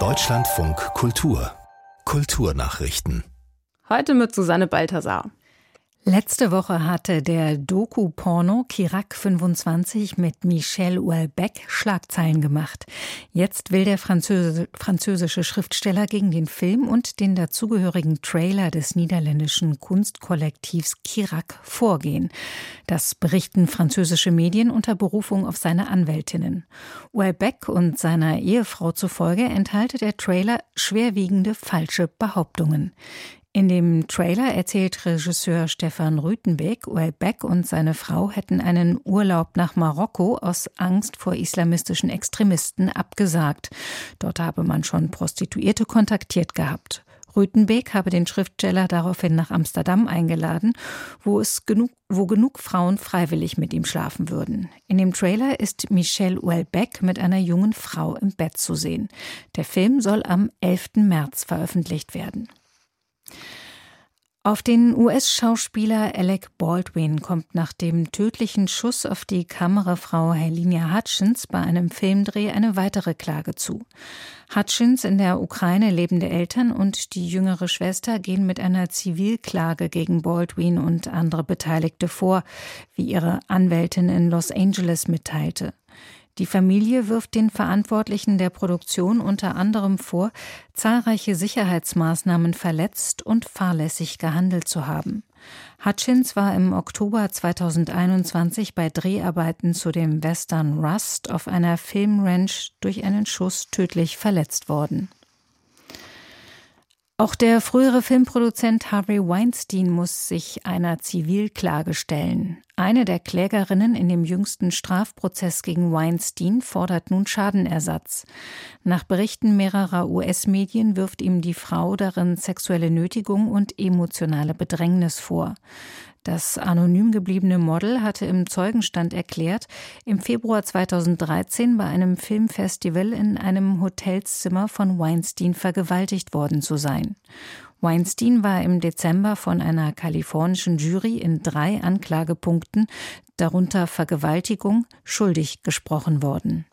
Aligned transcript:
Deutschlandfunk 0.00 0.76
Kultur 0.94 1.52
Kulturnachrichten. 2.04 3.22
Heute 3.88 4.14
mit 4.14 4.34
Susanne 4.34 4.66
Balthasar. 4.66 5.30
Letzte 6.06 6.50
Woche 6.50 6.84
hatte 6.84 7.22
der 7.22 7.56
Doku-Porno 7.56 8.66
Kirak 8.68 9.14
25 9.14 10.18
mit 10.18 10.44
Michel 10.44 10.98
Houellebecq 10.98 11.62
Schlagzeilen 11.66 12.42
gemacht. 12.42 12.84
Jetzt 13.32 13.72
will 13.72 13.86
der 13.86 13.96
Französ 13.96 14.68
französische 14.74 15.42
Schriftsteller 15.42 16.04
gegen 16.04 16.30
den 16.30 16.46
Film 16.46 16.88
und 16.88 17.20
den 17.20 17.34
dazugehörigen 17.34 18.20
Trailer 18.20 18.70
des 18.70 18.96
niederländischen 18.96 19.80
Kunstkollektivs 19.80 21.02
Kirak 21.04 21.58
vorgehen. 21.62 22.28
Das 22.86 23.14
berichten 23.14 23.66
französische 23.66 24.30
Medien 24.30 24.70
unter 24.70 24.94
Berufung 24.94 25.46
auf 25.46 25.56
seine 25.56 25.88
Anwältinnen. 25.88 26.66
Houellebecq 27.14 27.70
und 27.70 27.98
seiner 27.98 28.40
Ehefrau 28.40 28.92
zufolge 28.92 29.44
enthalte 29.44 29.96
der 29.96 30.18
Trailer 30.18 30.58
schwerwiegende 30.76 31.54
falsche 31.54 32.08
Behauptungen. 32.08 32.92
In 33.56 33.68
dem 33.68 34.08
Trailer 34.08 34.52
erzählt 34.52 35.06
Regisseur 35.06 35.68
Stefan 35.68 36.18
Rütenbeck, 36.18 36.86
Beck 37.20 37.44
und 37.44 37.64
seine 37.64 37.94
Frau 37.94 38.28
hätten 38.32 38.60
einen 38.60 38.98
Urlaub 39.04 39.56
nach 39.56 39.76
Marokko 39.76 40.38
aus 40.38 40.68
Angst 40.76 41.16
vor 41.16 41.36
islamistischen 41.36 42.10
Extremisten 42.10 42.88
abgesagt. 42.88 43.70
Dort 44.18 44.40
habe 44.40 44.64
man 44.64 44.82
schon 44.82 45.12
Prostituierte 45.12 45.84
kontaktiert 45.84 46.56
gehabt. 46.56 47.04
Rütenbeek 47.36 47.94
habe 47.94 48.10
den 48.10 48.26
Schriftsteller 48.26 48.88
daraufhin 48.88 49.36
nach 49.36 49.52
Amsterdam 49.52 50.08
eingeladen, 50.08 50.72
wo 51.22 51.38
es 51.38 51.64
genug, 51.64 51.92
wo 52.08 52.26
genug 52.26 52.58
Frauen 52.58 52.98
freiwillig 52.98 53.56
mit 53.56 53.72
ihm 53.72 53.84
schlafen 53.84 54.30
würden. 54.30 54.68
In 54.88 54.98
dem 54.98 55.12
Trailer 55.12 55.60
ist 55.60 55.92
Michelle 55.92 56.42
Houellebecq 56.42 57.02
mit 57.02 57.20
einer 57.20 57.38
jungen 57.38 57.72
Frau 57.72 58.16
im 58.16 58.32
Bett 58.32 58.56
zu 58.56 58.74
sehen. 58.74 59.08
Der 59.54 59.64
Film 59.64 60.00
soll 60.00 60.24
am 60.24 60.50
11. 60.60 60.96
März 60.96 61.44
veröffentlicht 61.44 62.14
werden. 62.14 62.48
Auf 64.46 64.62
den 64.62 64.94
US-Schauspieler 64.94 66.12
Alec 66.14 66.58
Baldwin 66.58 67.22
kommt 67.22 67.54
nach 67.54 67.72
dem 67.72 68.12
tödlichen 68.12 68.68
Schuss 68.68 69.06
auf 69.06 69.24
die 69.24 69.46
Kamerafrau 69.46 70.34
Helena 70.34 70.94
Hutchins 70.94 71.46
bei 71.46 71.60
einem 71.60 71.88
Filmdreh 71.88 72.50
eine 72.50 72.76
weitere 72.76 73.14
Klage 73.14 73.54
zu. 73.54 73.80
Hutchins 74.54 75.04
in 75.04 75.16
der 75.16 75.40
Ukraine 75.40 75.90
lebende 75.90 76.28
Eltern 76.28 76.72
und 76.72 77.14
die 77.14 77.26
jüngere 77.26 77.68
Schwester 77.68 78.18
gehen 78.18 78.44
mit 78.44 78.60
einer 78.60 78.90
Zivilklage 78.90 79.88
gegen 79.88 80.20
Baldwin 80.20 80.76
und 80.76 81.08
andere 81.08 81.42
Beteiligte 81.42 82.06
vor, 82.06 82.44
wie 82.94 83.04
ihre 83.04 83.40
Anwältin 83.48 84.10
in 84.10 84.28
Los 84.28 84.50
Angeles 84.50 85.08
mitteilte. 85.08 85.72
Die 86.38 86.46
Familie 86.46 87.08
wirft 87.08 87.36
den 87.36 87.48
Verantwortlichen 87.48 88.38
der 88.38 88.50
Produktion 88.50 89.20
unter 89.20 89.54
anderem 89.54 89.98
vor, 89.98 90.32
zahlreiche 90.72 91.36
Sicherheitsmaßnahmen 91.36 92.54
verletzt 92.54 93.22
und 93.22 93.44
fahrlässig 93.44 94.18
gehandelt 94.18 94.66
zu 94.66 94.88
haben. 94.88 95.22
Hutchins 95.84 96.34
war 96.34 96.54
im 96.54 96.72
Oktober 96.72 97.28
2021 97.28 98.74
bei 98.74 98.88
Dreharbeiten 98.88 99.74
zu 99.74 99.92
dem 99.92 100.24
Western 100.24 100.84
Rust 100.84 101.30
auf 101.30 101.46
einer 101.46 101.78
Filmranch 101.78 102.72
durch 102.80 103.04
einen 103.04 103.26
Schuss 103.26 103.68
tödlich 103.70 104.16
verletzt 104.16 104.68
worden. 104.68 105.10
Auch 107.16 107.36
der 107.36 107.60
frühere 107.60 108.02
Filmproduzent 108.02 108.90
Harvey 108.90 109.20
Weinstein 109.20 109.88
muss 109.88 110.26
sich 110.26 110.66
einer 110.66 110.98
Zivilklage 110.98 111.94
stellen. 111.94 112.58
Eine 112.74 113.04
der 113.04 113.20
Klägerinnen 113.20 113.94
in 113.94 114.08
dem 114.08 114.24
jüngsten 114.24 114.72
Strafprozess 114.72 115.62
gegen 115.62 115.92
Weinstein 115.92 116.60
fordert 116.60 117.12
nun 117.12 117.28
Schadenersatz. 117.28 118.26
Nach 118.82 119.04
Berichten 119.04 119.56
mehrerer 119.56 120.08
US-Medien 120.08 120.96
wirft 120.96 121.22
ihm 121.22 121.40
die 121.40 121.54
Frau 121.54 121.94
darin 121.94 122.36
sexuelle 122.36 122.90
Nötigung 122.90 123.46
und 123.46 123.78
emotionale 123.78 124.52
Bedrängnis 124.52 125.20
vor. 125.20 125.54
Das 126.24 126.56
anonym 126.56 127.12
gebliebene 127.12 127.58
Model 127.58 128.00
hatte 128.00 128.24
im 128.24 128.48
Zeugenstand 128.48 129.12
erklärt, 129.12 129.66
im 130.06 130.18
Februar 130.18 130.62
2013 130.62 131.76
bei 131.76 131.84
einem 131.84 132.16
Filmfestival 132.16 133.12
in 133.12 133.36
einem 133.36 133.82
Hotelzimmer 133.82 134.68
von 134.68 134.98
Weinstein 134.98 135.52
vergewaltigt 135.52 136.32
worden 136.32 136.62
zu 136.62 136.78
sein. 136.78 137.16
Weinstein 137.82 138.42
war 138.42 138.62
im 138.62 138.80
Dezember 138.80 139.36
von 139.36 139.60
einer 139.60 139.92
kalifornischen 139.92 140.78
Jury 140.78 141.18
in 141.18 141.42
drei 141.42 141.82
Anklagepunkten, 141.82 142.86
darunter 143.36 143.86
Vergewaltigung, 143.86 144.86
schuldig 145.04 145.62
gesprochen 145.62 146.22
worden. 146.22 146.64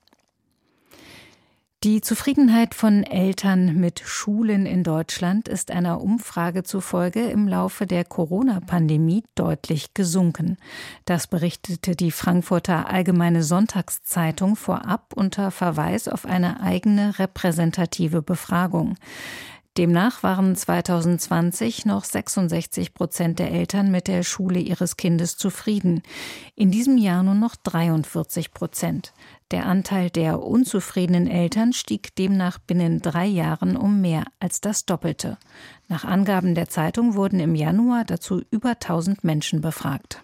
Die 1.83 1.99
Zufriedenheit 1.99 2.75
von 2.75 3.03
Eltern 3.03 3.79
mit 3.79 4.03
Schulen 4.05 4.67
in 4.67 4.83
Deutschland 4.83 5.47
ist 5.47 5.71
einer 5.71 5.99
Umfrage 5.99 6.61
zufolge 6.61 7.23
im 7.23 7.47
Laufe 7.47 7.87
der 7.87 8.05
Corona-Pandemie 8.05 9.23
deutlich 9.33 9.95
gesunken. 9.95 10.57
Das 11.05 11.25
berichtete 11.25 11.95
die 11.95 12.11
Frankfurter 12.11 12.87
Allgemeine 12.87 13.41
Sonntagszeitung 13.41 14.55
vorab 14.55 15.13
unter 15.15 15.49
Verweis 15.49 16.07
auf 16.07 16.27
eine 16.27 16.61
eigene 16.61 17.17
repräsentative 17.17 18.21
Befragung. 18.21 18.95
Demnach 19.77 20.21
waren 20.21 20.53
2020 20.53 21.85
noch 21.85 22.03
66 22.03 22.93
Prozent 22.93 23.39
der 23.39 23.51
Eltern 23.51 23.89
mit 23.89 24.09
der 24.09 24.23
Schule 24.23 24.59
ihres 24.59 24.97
Kindes 24.97 25.37
zufrieden. 25.37 26.03
In 26.55 26.71
diesem 26.71 26.97
Jahr 26.97 27.23
nur 27.23 27.35
noch 27.35 27.55
43 27.55 28.53
Prozent. 28.53 29.13
Der 29.51 29.65
Anteil 29.67 30.09
der 30.09 30.41
unzufriedenen 30.41 31.25
Eltern 31.25 31.71
stieg 31.71 32.13
demnach 32.17 32.59
binnen 32.59 32.99
drei 32.99 33.25
Jahren 33.25 33.77
um 33.77 34.01
mehr 34.01 34.25
als 34.41 34.59
das 34.59 34.85
Doppelte. 34.85 35.37
Nach 35.87 36.03
Angaben 36.03 36.53
der 36.53 36.67
Zeitung 36.67 37.15
wurden 37.15 37.39
im 37.39 37.55
Januar 37.55 38.03
dazu 38.03 38.41
über 38.51 38.71
1000 38.71 39.23
Menschen 39.23 39.61
befragt. 39.61 40.21